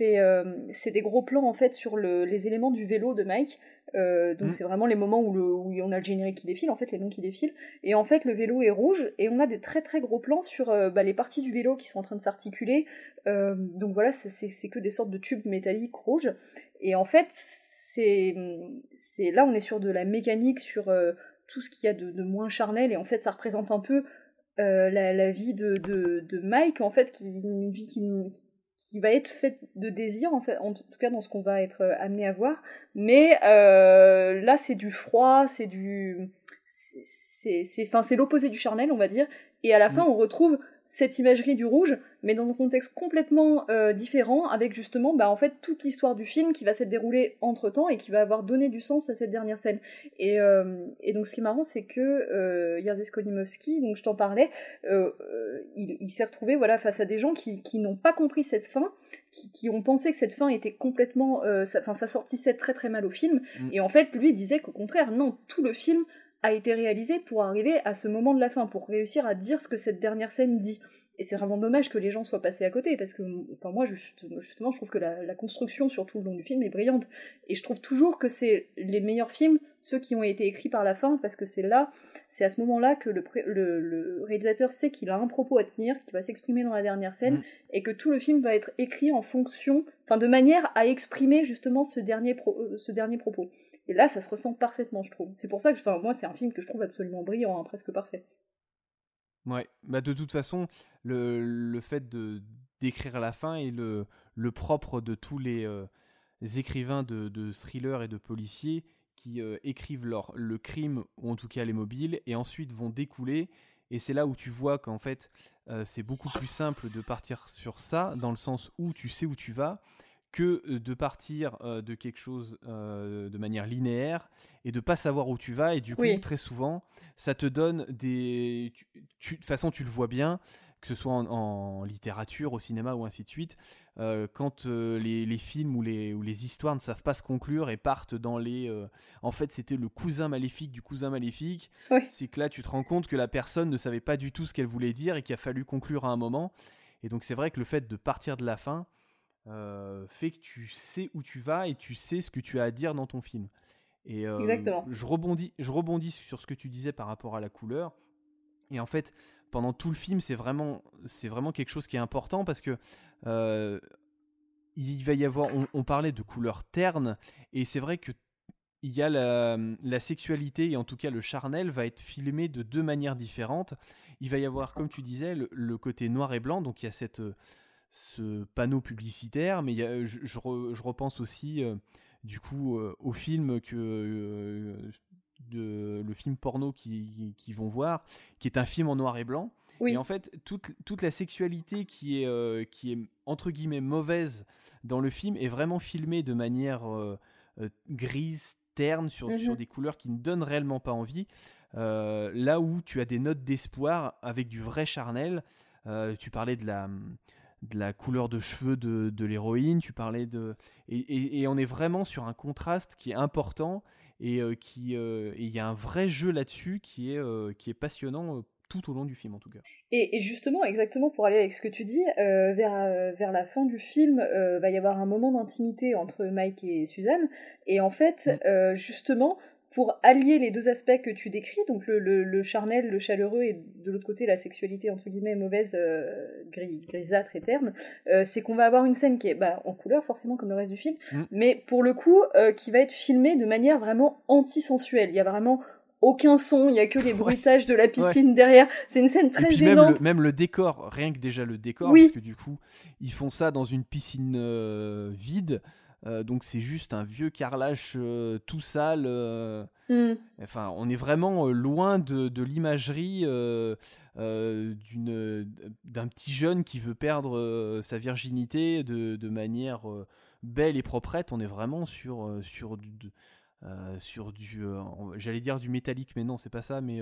[0.00, 3.58] euh, c'est des gros plans en fait sur les éléments du vélo de Mike.
[3.94, 4.52] Euh, donc mm.
[4.52, 6.90] c'est vraiment les moments où, le, où on a le générique qui défile, en fait
[6.92, 7.52] les noms qui défilent.
[7.82, 10.42] Et en fait le vélo est rouge et on a des très très gros plans
[10.42, 12.86] sur euh, bah, les parties du vélo qui sont en train de s'articuler.
[13.26, 16.32] donc voilà, c'est que des sortes de tubes métalliques rouges.
[16.80, 17.28] Et en fait
[17.94, 20.92] c'est là on est sur de la mécanique, sur
[21.46, 24.04] tout ce qu'il y a de, moins charnel et en fait ça représente un peu
[24.58, 30.34] la, vie de, Mike en fait, qui une vie qui, va être faite de désir,
[30.34, 32.62] en, tout cas dans ce qu'on va être euh, amené à voir.
[32.94, 36.30] Mais euh, là, c'est du froid, c'est du.
[37.42, 39.26] C'est l'opposé du charnel, on va dire.
[39.64, 40.08] Et à la fin, mm.
[40.08, 45.14] on retrouve cette imagerie du rouge, mais dans un contexte complètement euh, différent, avec justement
[45.14, 48.10] bah, en fait toute l'histoire du film qui va s'être déroulée entre temps et qui
[48.10, 49.78] va avoir donné du sens à cette dernière scène.
[50.18, 54.02] Et, euh, et donc ce qui est marrant, c'est que euh, Jerzy Skolimowski, donc je
[54.02, 54.50] t'en parlais,
[54.84, 55.12] euh,
[55.76, 58.92] il, s'est retrouvé voilà face à des gens qui, qui n'ont pas compris cette fin,
[59.30, 61.42] qui, qui, ont pensé que cette fin était complètement,
[61.78, 63.68] enfin ça, sortissait très très mal au film, mm.
[63.72, 66.04] et en fait lui disait qu'au contraire, non, tout le film
[66.42, 69.60] a été réalisé pour arriver à ce moment de la fin, pour réussir à dire
[69.60, 70.80] ce que cette dernière scène dit.
[71.18, 73.84] Et c'est vraiment dommage que les gens soient passés à côté, parce que enfin, moi,
[73.84, 77.06] justement, je trouve que la, construction sur tout le long du film est brillante.
[77.48, 80.84] Et je trouve toujours que c'est les meilleurs films, ceux qui ont été écrits par
[80.84, 81.92] la fin, parce que c'est là,
[82.28, 86.02] c'est à ce moment-là que le, le, réalisateur sait qu'il a un propos à tenir,
[86.04, 87.42] qu'il va s'exprimer dans la dernière scène, mm.
[87.72, 91.44] et que tout le film va être écrit en fonction, enfin de manière à exprimer
[91.44, 93.50] justement ce dernier, euh, ce dernier propos.
[93.92, 95.32] Et là, ça se ressent parfaitement, je trouve.
[95.34, 97.92] C'est pour ça que, moi, c'est un film que je trouve absolument brillant, hein, presque
[97.92, 98.24] parfait.
[99.44, 100.66] Ouais, bah de toute façon,
[101.02, 102.40] le, le fait de
[102.80, 105.84] d'écrire la fin est le, le propre de tous les, euh,
[106.40, 108.82] écrivains de, de thrillers et de policiers
[109.14, 112.88] qui euh, écrivent leur, le crime, ou en tout cas les mobiles, et ensuite vont
[112.88, 113.50] découler.
[113.90, 115.30] Et c'est là où tu vois qu'en fait,
[115.68, 119.26] euh, c'est beaucoup plus simple de partir sur ça, dans le sens où tu sais
[119.26, 119.82] où tu vas,
[120.32, 124.30] que euh, de partir euh, de quelque chose euh, de manière linéaire
[124.64, 126.82] et de pas savoir où tu vas et du coup très souvent
[127.16, 130.40] ça te donne des de toute façon tu le vois bien
[130.80, 133.56] que ce soit en, littérature au cinéma ou ainsi de suite
[134.32, 138.16] quand les, films ou les, ou les histoires ne savent pas se conclure et partent
[138.16, 138.68] dans les
[139.22, 141.70] en fait c'était le cousin maléfique du cousin maléfique
[142.10, 144.44] c'est que là tu te rends compte que la personne ne savait pas du tout
[144.44, 146.52] ce qu'elle voulait dire et qu'il a fallu conclure à un moment.
[147.04, 148.86] Et donc c'est vrai que le fait de partir de la fin
[149.48, 152.64] euh, fait que tu sais où tu vas et tu sais ce que tu as
[152.64, 153.48] à dire dans ton film.
[154.04, 157.48] Et euh, je rebondis, je rebondis sur ce que tu disais par rapport à la
[157.48, 157.92] couleur.
[158.70, 159.12] Et en fait,
[159.50, 162.78] pendant tout le film, c'est vraiment, c'est vraiment quelque chose qui est important parce que
[163.26, 163.78] euh,
[164.74, 167.18] il va y avoir, on, parlait de couleur terne,
[167.52, 168.12] et c'est vrai que
[168.80, 172.48] il y a la, la, sexualité et en tout cas le charnel va être filmé
[172.48, 173.74] de deux manières différentes.
[174.20, 176.86] Il va y avoir, comme tu disais, le, le côté noir et blanc, donc il
[176.86, 177.22] y a cette
[177.92, 181.76] ce panneau publicitaire, mais je, repense aussi euh,
[182.24, 184.90] du coup euh, au film que euh,
[185.50, 188.02] de, le film porno qu'ils qui vont voir,
[188.38, 189.52] qui est un film en noir et blanc.
[189.84, 194.46] Et en fait, toute, toute la sexualité qui est, qui est entre guillemets mauvaise
[194.84, 196.82] dans le film est vraiment filmée de manière
[197.90, 199.56] grises, ternes, sur, sur Mhm.
[199.56, 201.26] des couleurs qui ne donnent réellement pas envie.
[201.74, 205.42] là où tu as des notes d'espoir avec du vrai charnel.
[206.20, 206.88] tu parlais de la,
[207.62, 210.54] de la couleur de cheveux de, de l'héroïne, tu parlais de...
[210.88, 213.82] Et, et- et on est vraiment sur un contraste qui est important
[214.20, 217.70] et euh, qui euh, il y a un vrai jeu là-dessus qui est, euh, qui
[217.70, 219.58] est passionnant tout au long du film en tout cas.
[219.90, 222.72] Et, et justement, exactement pour aller avec ce que tu dis, euh, vers,
[223.16, 226.86] vers la fin du film, euh, va y avoir un moment d'intimité entre Mike et
[226.86, 227.28] Suzanne.
[227.66, 228.46] Et en fait, Mm.
[228.46, 229.36] euh, justement,
[229.72, 233.42] pour allier les deux aspects que tu décris, donc le, le, le charnel, le chaleureux,
[233.42, 237.72] et de l'autre côté la sexualité entre guillemets mauvaise, euh, gris, grisâtre et terne,
[238.08, 240.56] euh, c'est qu'on va avoir une scène qui est bah, en couleur forcément comme le
[240.56, 241.22] reste du film, Mm.
[241.30, 245.08] mais pour le coup euh, qui va être filmée de manière vraiment antisensuelle.
[245.08, 245.60] Il y a vraiment
[246.02, 247.18] aucun son, il y a que les Ouais.
[247.18, 248.66] bruitages de la piscine derrière.
[248.88, 249.98] C'est une scène très puis même gênante.
[250.00, 252.02] le, même le décor, rien que déjà le décor, Oui.
[252.02, 252.58] parce que du coup
[253.00, 254.36] ils font ça dans une piscine
[255.12, 255.62] vide,
[256.06, 259.04] euh, donc c'est juste un vieux carrelage euh, tout sale.
[259.06, 260.14] euh, Mm.
[260.40, 263.24] Enfin, on est vraiment loin de, de l'imagerie
[264.16, 269.82] d'un petit jeune qui veut perdre sa virginité de, de manière
[270.42, 271.32] belle et proprette.
[271.32, 272.90] On est vraiment sur, sur du,
[273.98, 274.64] sur du
[275.16, 276.80] j'allais dire du métallique, mais non, c'est pas ça.
[276.80, 277.00] Mais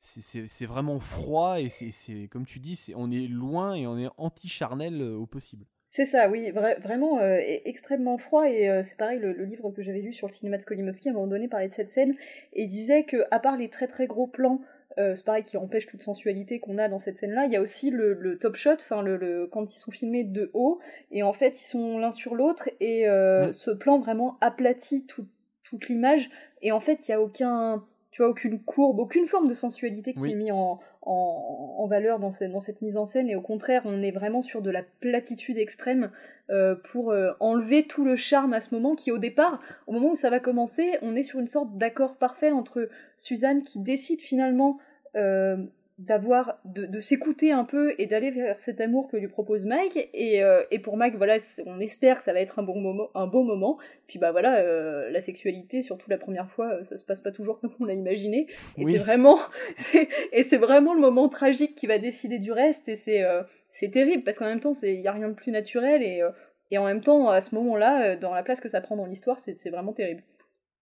[0.00, 4.08] c'est- vraiment froid et c'est comme tu dis, c'est- on est loin et on est
[4.16, 5.66] anti-charnel au possible.
[5.96, 8.46] C'est ça, oui, vra- vraiment euh, extrêmement froid.
[8.50, 11.08] Et euh, c'est pareil, le, le livre que j'avais lu sur le cinéma de Skolimowski
[11.08, 12.14] à un moment donné parlait de cette scène
[12.52, 14.60] et disait que, à part les très très gros plans,
[14.98, 17.62] euh, c'est pareil qui empêche toute sensualité qu'on a dans cette scène-là, il y a
[17.62, 20.80] aussi le, le top shot, enfin le, le- quand ils sont filmés de haut
[21.12, 23.06] et en fait ils sont l'un sur l'autre et
[23.52, 25.26] ce plan vraiment aplatit tout-
[25.64, 26.28] toute l'image
[26.60, 30.12] et en fait il y a aucun, tu vois, aucune courbe, aucune forme de sensualité
[30.12, 30.32] qui Oui.
[30.32, 33.82] est mise en, en, valeur dans cette, dans cette mise en scène et au contraire
[33.84, 36.10] on est vraiment sur de la platitude extrême
[36.50, 40.10] euh, pour euh, enlever tout le charme à ce moment qui au départ, au moment
[40.10, 42.88] où ça va commencer, on est sur une sorte d'accord parfait entre
[43.18, 44.78] Suzanne qui décide finalement
[45.14, 45.56] euh,
[45.98, 50.10] d'avoir de, de s'écouter un peu et d'aller vers cet amour que lui propose Mike.
[50.12, 53.08] Et, euh, et pour Mike voilà on espère que ça va être un bon moment
[53.14, 53.78] un beau moment.
[54.06, 57.32] Puis bah voilà euh, la sexualité surtout la première fois euh, ça se passe pas
[57.32, 58.46] toujours comme on l'a imaginé.
[58.76, 58.92] Et Oui.
[58.92, 59.38] c'est vraiment
[60.32, 62.88] et c'est vraiment le moment tragique qui va décider du reste.
[62.90, 65.50] Et c'est euh, c'est terrible parce qu'en même temps il y a rien de plus
[65.50, 66.02] naturel.
[66.02, 66.22] Et
[66.70, 69.06] et en même temps à ce moment-là euh, dans la place que ça prend dans
[69.06, 70.22] l'histoire c'est c'est vraiment terrible.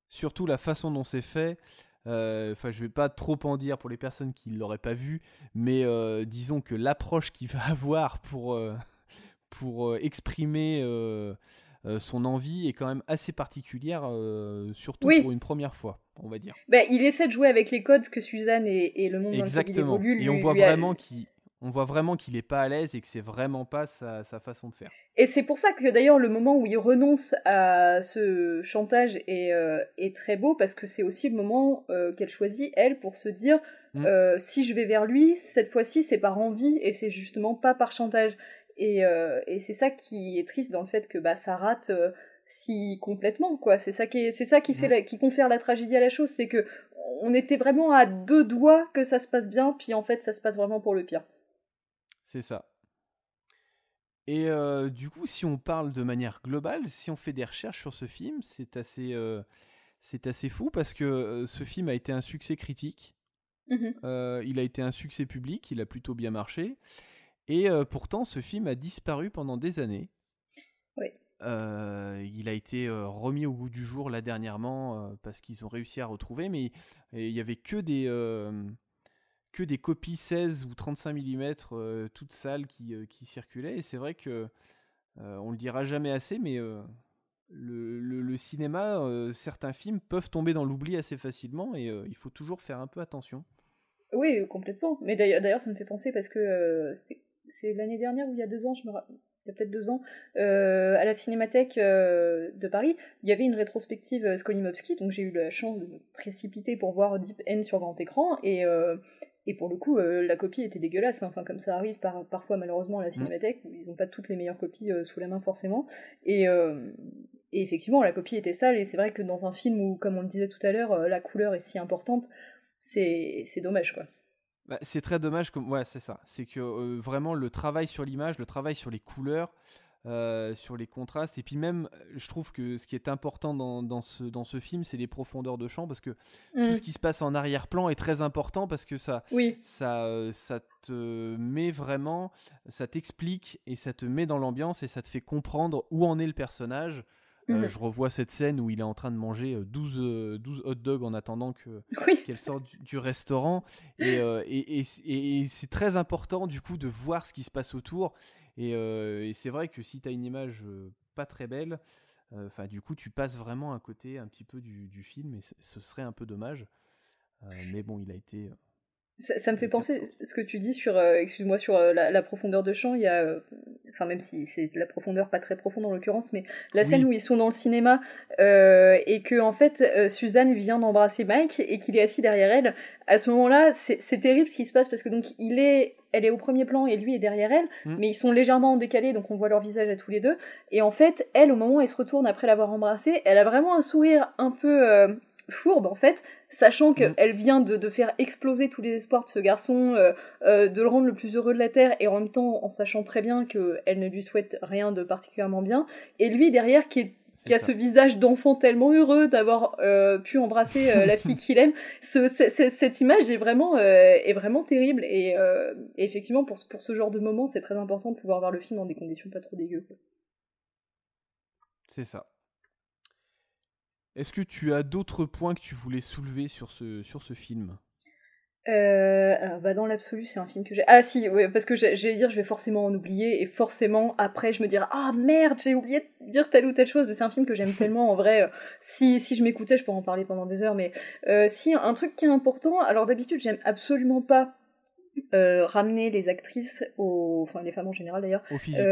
[0.08, 1.56] Surtout la façon dont c'est fait.
[2.06, 5.20] Euh, Enfin, je vais pas trop en dire pour les personnes qui l'auraient pas vu,
[5.54, 8.74] mais euh, disons que l'approche qu'il va avoir pour, euh,
[9.50, 10.82] pour exprimer
[11.98, 15.20] son envie est quand même assez particulière, euh, surtout Oui.
[15.20, 16.54] pour une première fois, on va dire.
[16.68, 19.44] bah, il essaie de jouer avec les codes que Suzanne et, et le monde dans
[19.44, 20.00] lequel il Exactement.
[20.02, 21.26] Et on voit lui a- vraiment qu'il
[21.64, 24.38] on voit vraiment qu'il est pas à l'aise et que c'est vraiment pas sa, sa
[24.38, 24.90] façon de faire.
[25.16, 29.52] Et c'est pour ça que d'ailleurs le moment où il renonce à ce chantage est,
[29.52, 33.16] euh, est très beau parce que c'est aussi le moment euh, qu'elle choisit elle pour
[33.16, 33.58] se dire
[33.96, 34.06] Mm.
[34.06, 37.74] euh, si je vais vers lui cette fois-ci c'est par envie et c'est justement pas
[37.74, 38.36] par chantage
[38.76, 39.02] et,
[39.46, 41.92] et c'est ça qui est triste dans le fait que bah ça rate
[42.44, 44.90] si complètement quoi c'est ça qui est, c'est ça qui fait Mm.
[44.90, 46.66] la- qui confère la tragédie à la chose c'est que
[47.22, 50.32] on était vraiment à deux doigts que ça se passe bien puis en fait ça
[50.32, 51.22] se passe vraiment pour le pire
[52.34, 52.68] C'est ça.
[54.26, 57.80] Et euh, du coup, si on parle de manière globale, si on fait des recherches
[57.80, 59.40] sur ce film, c'est assez, euh,
[60.00, 63.14] c'est assez fou parce que euh, ce film a été un succès critique,
[64.02, 66.76] euh, il a été un succès public, il a plutôt bien marché,
[67.46, 70.10] et pourtant ce film a disparu pendant des années.
[70.96, 71.12] Oui.
[71.40, 76.06] Il a été remis au goût du jour là dernièrement parce qu'ils ont réussi à
[76.06, 76.72] retrouver, mais
[77.12, 78.08] il y avait que des
[79.54, 83.78] que des copies 16 ou 35 mm euh, toutes sales qui, euh, qui circulaient.
[83.78, 84.48] Et c'est vrai que
[85.20, 86.82] euh, on le dira jamais assez, mais euh,
[87.50, 89.00] le, cinéma,
[89.32, 93.00] certains films peuvent tomber dans l'oubli assez facilement et il faut toujours faire un peu
[93.00, 93.44] attention.
[94.12, 94.98] Oui, complètement.
[95.02, 96.92] Mais d'ailleurs, ça me fait penser parce que
[97.48, 99.54] c'est l'année dernière ou il y a deux ans, je me ra- il y a
[99.54, 100.00] peut-être deux ans,
[100.34, 105.50] à la Cinémathèque de Paris, il y avait une rétrospective Skolimowski, donc j'ai eu la
[105.50, 108.64] chance de me précipiter pour voir Deep End sur grand écran, et,
[109.46, 111.26] et pour le coup, euh, la copie était dégueulasse, hein.
[111.28, 114.28] enfin comme ça arrive par, parfois malheureusement à la Cinémathèque, où ils n'ont pas toutes
[114.28, 115.86] les meilleures copies euh, sous la main forcément,
[116.24, 116.92] et, euh,
[117.52, 120.16] et effectivement, la copie était sale, et c'est vrai que dans un film où, comme
[120.16, 122.28] on le disait tout à l'heure, la couleur est si importante,
[122.80, 124.04] c'est dommage quoi.
[124.66, 126.20] Bah, c'est très dommage, comme ouais, c'est ça.
[126.24, 129.52] C'est que vraiment le travail sur l'image, le travail sur les couleurs,
[130.06, 133.54] euh, sur les contrastes, et puis même, euh, je trouve que ce qui est important
[133.54, 136.14] dans, dans ce, dans ce film, c'est les profondeurs de champ, parce que
[136.54, 136.68] Mm.
[136.68, 140.04] tout ce qui se passe en arrière-plan est très important, parce que ça, Oui, ça,
[140.04, 142.32] euh, ça te met vraiment,
[142.68, 146.18] ça t'explique et ça te met dans l'ambiance et ça te fait comprendre où en
[146.18, 147.04] est le personnage.
[147.46, 147.68] Mhm.
[147.68, 151.02] je revois cette scène où il est en train de manger 12, 12 hot dogs
[151.02, 151.82] en attendant que
[152.24, 153.64] qu'elle sorte du, restaurant.
[153.98, 158.14] Et, et, et, c'est très important du coup de voir ce qui se passe autour.
[158.56, 160.64] Et, c'est vrai que si tu as une image
[161.14, 161.78] pas très belle,
[162.34, 165.40] enfin du coup tu passes vraiment à côté un petit peu du, du film et
[165.60, 166.66] ce serait un peu dommage.
[167.72, 168.50] mais bon, il a été
[169.20, 172.64] ça, me fait penser ce que tu dis sur, euh, excuse-moi, sur euh, la, profondeur
[172.64, 172.96] de champ.
[172.96, 173.40] Il y a, euh,
[173.90, 177.04] enfin même si c'est de la profondeur pas très profonde en l'occurrence, mais la scène
[177.04, 178.00] où ils sont dans le cinéma
[178.38, 182.74] et que en fait Suzanne vient d'embrasser Mike et qu'il est assis derrière elle.
[183.06, 186.24] À ce moment-là, c'est terrible ce qui se passe parce que donc il est, elle
[186.24, 187.96] est au premier plan et lui est derrière elle, mm.
[187.98, 190.36] mais ils sont légèrement en décalé, donc on voit leur visage à tous les deux.
[190.70, 193.44] Et en fait, elle, au moment où elle se retourne après l'avoir embrassé, elle a
[193.44, 195.16] vraiment un sourire un peu
[195.50, 196.94] fourbe en fait, sachant mm.
[196.94, 200.12] qu'elle vient de, faire exploser tous les espoirs de ce garçon, euh,
[200.46, 202.68] euh, de le rendre le plus heureux de la Terre, et en même temps en
[202.68, 205.86] sachant très bien qu'elle ne lui souhaite rien de particulièrement bien,
[206.18, 207.14] et lui derrière qui,
[207.52, 213.00] a ce visage d'enfant tellement heureux d'avoir euh, pu embrasser la fille qu'il aime, cette
[213.00, 215.36] image est vraiment, est vraiment terrible, et,
[215.96, 218.78] effectivement pour, pour, ce genre de moment c'est très important de pouvoir voir le film
[218.78, 219.84] dans des conditions pas trop dégueu.
[221.88, 222.26] C'est ça.
[224.16, 227.76] Est-ce que tu as d'autres points que tu voulais soulever sur ce, sur ce film?
[228.66, 231.76] Euh, alors bah dans l'absolu c'est un film que j'ai ah si ouais, parce que
[231.76, 235.58] j'allais dire je vais forcément en oublier et forcément après je me dirais ah merde
[235.62, 238.10] j'ai oublié de dire telle ou telle chose mais c'est un film que j'aime tellement
[238.10, 238.50] en vrai
[238.80, 240.92] si, si je m'écoutais je pourrais en parler pendant des heures mais
[241.26, 244.54] euh, si un truc qui est important alors d'habitude j'aime absolument pas
[245.34, 248.86] euh, ramener les actrices aux enfin les femmes en général d'ailleurs au physique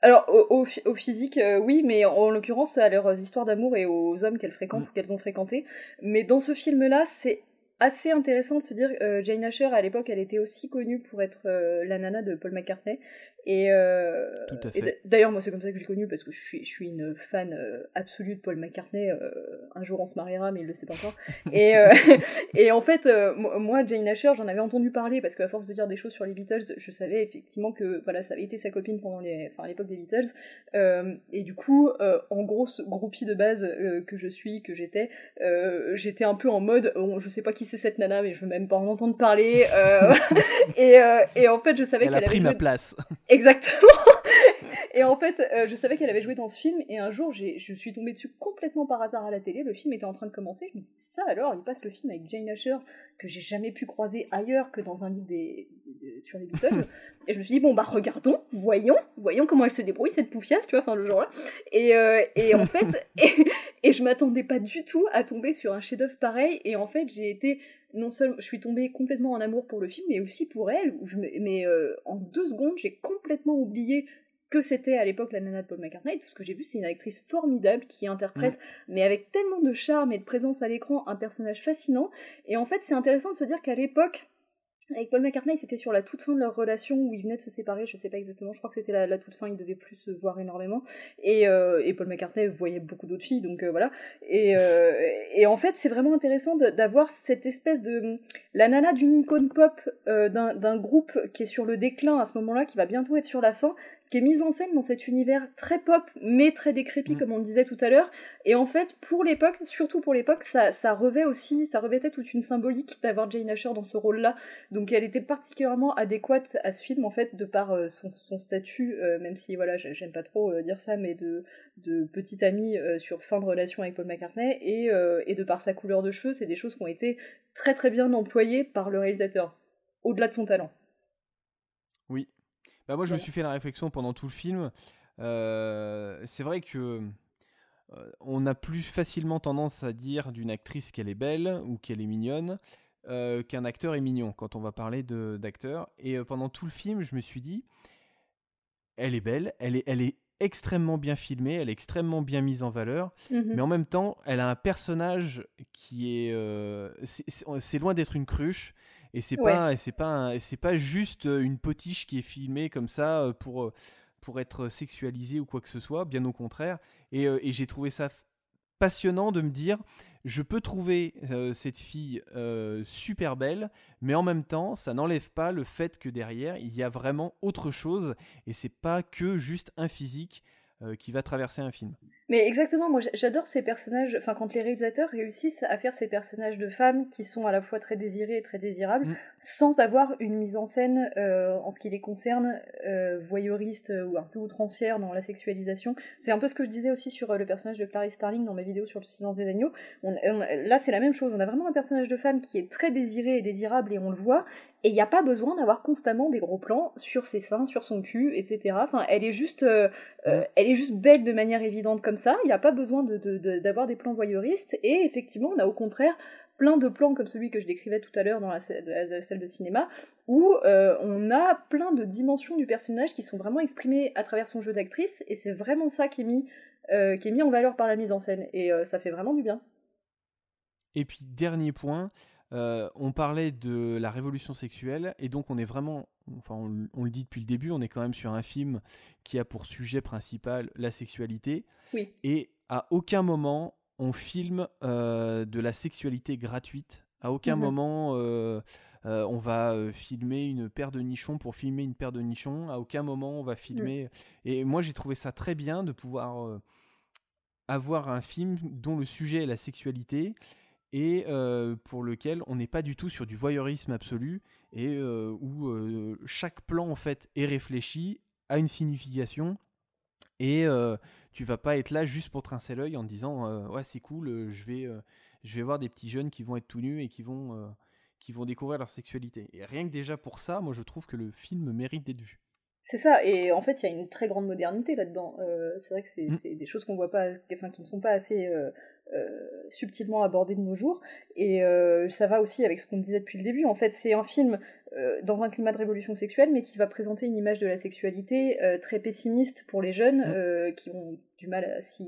[0.00, 4.24] alors, au, au, physique, euh, oui, mais en, l'occurrence, à leurs histoires d'amour et aux
[4.24, 4.88] hommes qu'elles fréquentent mm.
[4.90, 5.64] ou qu'elles ont fréquentés.
[6.02, 7.42] Mais dans ce film-là, c'est
[7.80, 11.22] assez intéressant de se dire euh, Jane Asher à l'époque elle était aussi connue pour
[11.22, 12.98] être euh, la nana de Paul McCartney
[13.48, 14.46] et, euh,
[15.04, 16.86] d'ailleurs moi c'est comme ça que je l'ai connue parce que je suis, je suis
[16.86, 19.10] une fan euh, absolue de Paul McCartney
[19.74, 21.14] un jour on se mariera mais il le sait pas encore
[21.52, 21.74] et,
[22.56, 23.08] et en fait
[23.58, 26.24] moi Jane Asher j'en avais entendu parler parce qu'à force de dire des choses sur
[26.24, 29.64] les Beatles je savais effectivement que voilà ça avait été sa copine pendant les enfin
[29.64, 30.28] à l'époque des Beatles
[31.32, 31.90] et du coup
[32.30, 33.66] en grosse groupie de base
[34.06, 35.10] que je suis que j'étais
[35.94, 38.46] j'étais un peu en mode je sais pas qui c'est cette nana, mais je veux
[38.46, 39.66] même pas en entendre parler.
[39.72, 40.14] Euh,
[40.76, 42.96] et, euh, et, en fait, je savais qu'elle avait pris ma place.
[43.38, 43.92] Exactement.
[44.94, 46.82] et en fait, euh, je savais qu'elle avait joué dans ce film.
[46.88, 49.62] Et un jour, je suis tombée dessus complètement par hasard à la télé.
[49.62, 50.68] Le film était en train de commencer.
[50.72, 52.76] Je me dis ça alors, il passe le film avec Jane Asher
[53.18, 55.68] que j'ai jamais pu croiser ailleurs que dans un livre des,
[56.24, 56.86] sur les Beatles.
[57.26, 60.30] et je me suis dit bon bah regardons, voyons, voyons comment elle se débrouille cette
[60.30, 61.30] poufiasse, tu vois, enfin le genre là.
[61.72, 61.94] Et,
[62.36, 63.44] et en fait, et,
[63.82, 66.60] et je m'attendais pas du tout à tomber sur un chef-d'œuvre pareil.
[66.64, 67.60] Et en fait, j'ai été
[67.94, 70.94] non seulement je suis tombée complètement en amour pour le film, mais aussi pour elle.
[71.00, 74.06] Où je mais euh, en deux secondes, j'ai complètement oublié
[74.50, 76.18] que c'était à l'époque la nana de Paul McCartney.
[76.18, 79.72] Tout ce que j'ai vu, c'est une actrice formidable qui interprète, mais avec tellement de
[79.72, 82.10] charme et de présence à l'écran, un personnage fascinant.
[82.46, 84.26] Et en fait, c'est intéressant de se dire qu'à l'époque,
[84.94, 87.42] avec Paul McCartney, c'était sur la toute fin de leur relation où ils venaient de
[87.42, 89.74] se séparer, je sais pas exactement, je crois que c'était la, toute fin, ils devaient
[89.74, 90.82] plus se voir énormément.
[91.22, 93.90] Et, euh, Paul McCartney voyait beaucoup d'autres filles, donc euh, voilà.
[94.28, 94.92] Et, euh,
[95.34, 98.18] et, en fait, c'est vraiment intéressant d'avoir cette espèce de.
[98.54, 99.72] La nana d'une icône pop
[100.06, 103.40] d'un groupe qui est sur le déclin à ce moment-là, qui va bientôt être sur
[103.40, 103.74] la fin,
[104.10, 107.18] qui est mise en scène dans cet univers très pop mais très décrépit mm.
[107.18, 108.10] comme on le disait tout à l'heure.
[108.44, 112.32] Et en fait pour l'époque surtout pour l'époque ça, ça revêt aussi ça revêtait toute
[112.32, 114.36] une symbolique d'avoir Jane Asher dans ce rôle là
[114.70, 118.38] donc elle était particulièrement adéquate à ce film en fait de par euh, son, son,
[118.38, 121.44] statut euh, même si voilà j'aime pas trop euh, dire ça mais de,
[121.78, 124.58] de petite amie sur fin de relation avec Paul McCartney.
[124.62, 124.90] Et,
[125.26, 127.18] et de par sa couleur de cheveux c'est des choses qui ont été
[127.54, 129.56] très très bien employées par le réalisateur
[130.04, 130.70] au-delà de son talent.
[132.08, 132.28] Oui
[132.88, 134.70] bah, moi, je me suis fait la réflexion pendant tout le film.
[135.20, 137.02] Euh, c'est vrai que
[137.92, 142.00] euh, on a plus facilement tendance à dire d'une actrice qu'elle est belle ou qu'elle
[142.00, 142.58] est mignonne
[143.08, 145.88] euh, qu'un acteur est mignon quand on va parler d'acteur.
[145.98, 147.64] Et pendant tout le film, je me suis dit,
[148.96, 152.62] elle est belle, elle est, elle est extrêmement bien filmée, elle est extrêmement bien mise
[152.62, 156.34] en valeur, mmh mais en même temps, elle a un personnage qui est,
[157.04, 158.74] c'est loin d'être une cruche.
[159.14, 163.32] Et c'est pas, c'est pas, c'est pas juste une potiche qui est filmée comme ça
[163.40, 163.72] pour
[164.20, 166.04] pour être sexualisée ou quoi que ce soit.
[166.04, 166.78] Bien au contraire.
[167.12, 168.08] Et, et j'ai trouvé ça
[168.78, 169.78] passionnant de me dire,
[170.24, 171.14] je peux trouver
[171.52, 172.22] cette fille
[172.84, 176.82] super belle, mais en même temps, ça n'enlève pas le fait que derrière, il y
[176.82, 178.14] a vraiment autre chose,
[178.46, 180.42] et c'est pas que juste un physique.
[180.82, 181.92] Euh, qui va traverser un film.
[182.28, 186.58] Mais exactement, moi j'adore ces personnages, enfin quand les réalisateurs réussissent à faire ces personnages
[186.58, 189.16] de femmes qui sont à la fois très désirés et très désirables, Mm.
[189.40, 194.18] sans avoir une mise en scène euh, en ce qui les concerne euh, voyeuriste ou
[194.18, 195.94] un peu outrancière dans la sexualisation.
[196.20, 198.54] C'est un peu ce que je disais aussi sur le personnage de Clarice Starling dans
[198.54, 199.72] ma vidéo sur le silence des agneaux.
[200.02, 202.58] On- on- là c'est la même chose, on a vraiment un personnage de femme qui
[202.58, 204.44] est très désiré et désirable et on le voit,
[204.84, 207.82] et il n'y a pas besoin d'avoir constamment des gros plans sur ses seins, sur
[207.84, 208.76] son cul, etc.
[208.84, 209.88] Enfin, elle est juste, euh,
[210.54, 212.36] elle est juste belle de manière évidente comme ça.
[212.44, 214.78] Il n'y a pas besoin d'avoir des plans voyeuristes.
[214.82, 216.16] Et effectivement, on a au contraire
[216.56, 219.04] plein de plans comme celui que je décrivais tout à l'heure dans la, sa- la-
[219.04, 219.88] la salle de cinéma,
[220.26, 224.48] où euh, on a plein de dimensions du personnage qui sont vraiment exprimées à travers
[224.48, 225.22] son jeu d'actrice.
[225.28, 226.48] Et c'est vraiment ça qui est mis,
[226.92, 228.48] euh, en valeur par la mise en scène.
[228.52, 229.60] Et euh, ça fait vraiment du bien.
[230.94, 232.10] Et puis, dernier point,
[232.50, 237.24] on parlait de la révolution sexuelle, et donc on est vraiment, enfin on, le dit
[237.24, 238.80] depuis le début, on est quand même sur un film
[239.24, 241.64] qui a pour sujet principal la sexualité,
[241.94, 242.12] Oui.
[242.22, 247.62] et à aucun moment on filme euh, de la sexualité gratuite, à aucun Mhm.
[247.62, 248.60] moment euh,
[249.06, 252.78] euh, on va filmer une paire de nichons pour filmer une paire de nichons, à
[252.78, 254.08] aucun moment on va filmer...
[254.44, 256.60] Et moi j'ai trouvé ça très bien de pouvoir...
[257.68, 260.34] avoir un film dont le sujet est la sexualité
[260.92, 265.36] et euh, pour lequel on n'est pas du tout sur du voyeurisme absolu et euh,
[265.40, 269.58] où euh, chaque plan en fait est réfléchi a une signification
[270.40, 270.66] et
[271.32, 274.50] tu vas pas être là juste pour trincer l'œil en te disant ouais c'est cool
[274.52, 274.88] je vais
[275.42, 277.74] je vais voir des petits jeunes qui vont être tout nus et qui vont
[278.20, 281.16] qui vont découvrir leur sexualité et rien que déjà pour ça moi je trouve que
[281.16, 282.40] le film mérite d'être vu
[282.84, 285.36] C'est ça, et en fait, il y a une très grande modernité là-dedans.
[285.40, 286.38] Euh, c'est vrai que c'est Mm.
[286.38, 288.70] c'est des choses qu'on voit pas, enfin, qui ne sont pas assez euh,
[289.70, 291.00] subtilement abordées de nos jours.
[291.36, 293.64] Et euh, ça va aussi avec ce qu'on disait depuis le début.
[293.64, 294.58] En fait, c'est un film
[294.96, 297.76] euh, dans un climat de révolution sexuelle, mais qui va présenter une image de la
[297.76, 300.32] sexualité euh, très pessimiste pour les jeunes Mm.
[300.34, 302.06] euh, qui ont du mal à s'y.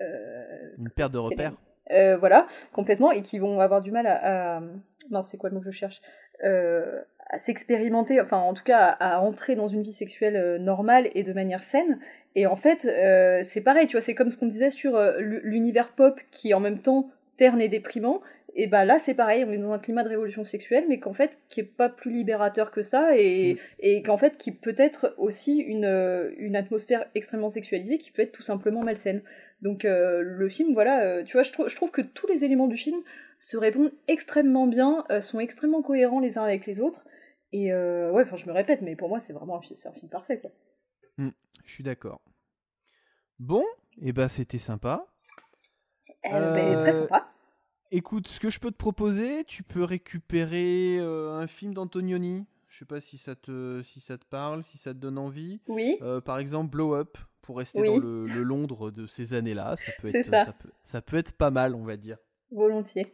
[0.00, 1.54] euh, une paire de repères
[1.90, 4.62] euh, voilà, complètement, et qui vont avoir du mal à.
[5.22, 6.00] c'est quoi le mot que je cherche
[6.44, 10.58] Euh, À s'expérimenter, enfin en tout cas à, à entrer dans une vie sexuelle euh,
[10.58, 11.98] normale et de manière saine.
[12.34, 15.18] Et en fait, euh, c'est pareil, tu vois, c'est comme ce qu'on disait sur euh,
[15.20, 18.20] l'univers pop qui est en même temps terne et déprimant.
[18.54, 21.14] Et bah là, c'est pareil, on est dans un climat de révolution sexuelle, mais qu'en
[21.14, 23.58] fait, qui est pas plus libérateur que ça, et, Mm.
[23.80, 28.20] et qu'en fait, qui peut être aussi une, euh, une atmosphère extrêmement sexualisée, qui peut
[28.22, 29.22] être tout simplement malsaine.
[29.62, 32.66] Donc euh, le film, voilà, tu vois, je, trou- je trouve que tous les éléments
[32.66, 32.98] du film
[33.38, 37.06] se répondent extrêmement bien, sont extrêmement cohérents les uns avec les autres.
[37.52, 40.38] Et ouais, enfin je me répète, mais pour moi c'est vraiment un, un film parfait.
[40.38, 40.50] Quoi.
[41.64, 42.20] Je suis d'accord
[43.38, 43.64] bon
[44.00, 45.06] et ben c'était sympa
[46.26, 47.28] Euh, ben, très Euh, sympa.
[47.90, 52.46] Écoute, ce que je peux te proposer, tu peux récupérer euh, un film d'Antonioni.
[52.68, 55.60] Je sais pas si ça te si ça te parle, si ça te donne envie.
[55.68, 57.88] Oui, Euh, par exemple, Blow Up pour rester Oui.
[57.88, 60.52] dans le, le Londres de ces années-là, ça peut C'est être ça.
[60.54, 62.16] peut, ça peut être pas mal, on va dire.
[62.50, 63.12] volontiers.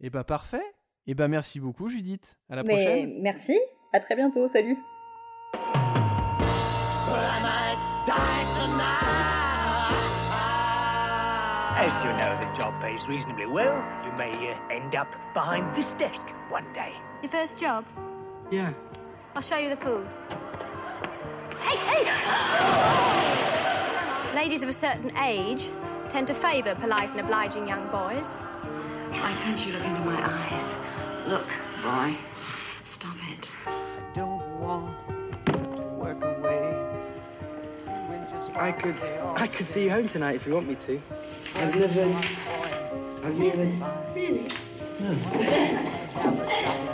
[0.00, 0.64] Et bah parfait.
[1.06, 2.38] Et bah merci beaucoup Judith.
[2.50, 3.22] À la mais prochaine.
[3.22, 3.58] merci,
[3.94, 4.76] à très bientôt, salut.
[11.74, 13.84] As you know, the job pays reasonably well.
[14.04, 16.92] You may uh, end up behind this desk one day.
[17.22, 17.84] Your first job?
[18.50, 18.72] Yeah.
[19.34, 20.04] I'll show you the pool.
[21.60, 22.04] Hey, hey!
[24.34, 25.70] Ladies of a certain age
[26.10, 28.26] tend to favour polite and obliging young boys.
[29.10, 30.76] Why can't you look into my eyes?
[31.26, 31.48] Look,
[31.82, 32.16] boy.
[32.84, 33.48] Stop it.
[34.14, 35.11] don't want
[38.54, 38.96] I could,
[39.36, 41.02] I could see you home tonight if you want me to.
[41.56, 42.02] I've never,
[43.24, 43.64] I've never.
[44.14, 44.48] Really?
[46.14, 46.88] Chocolate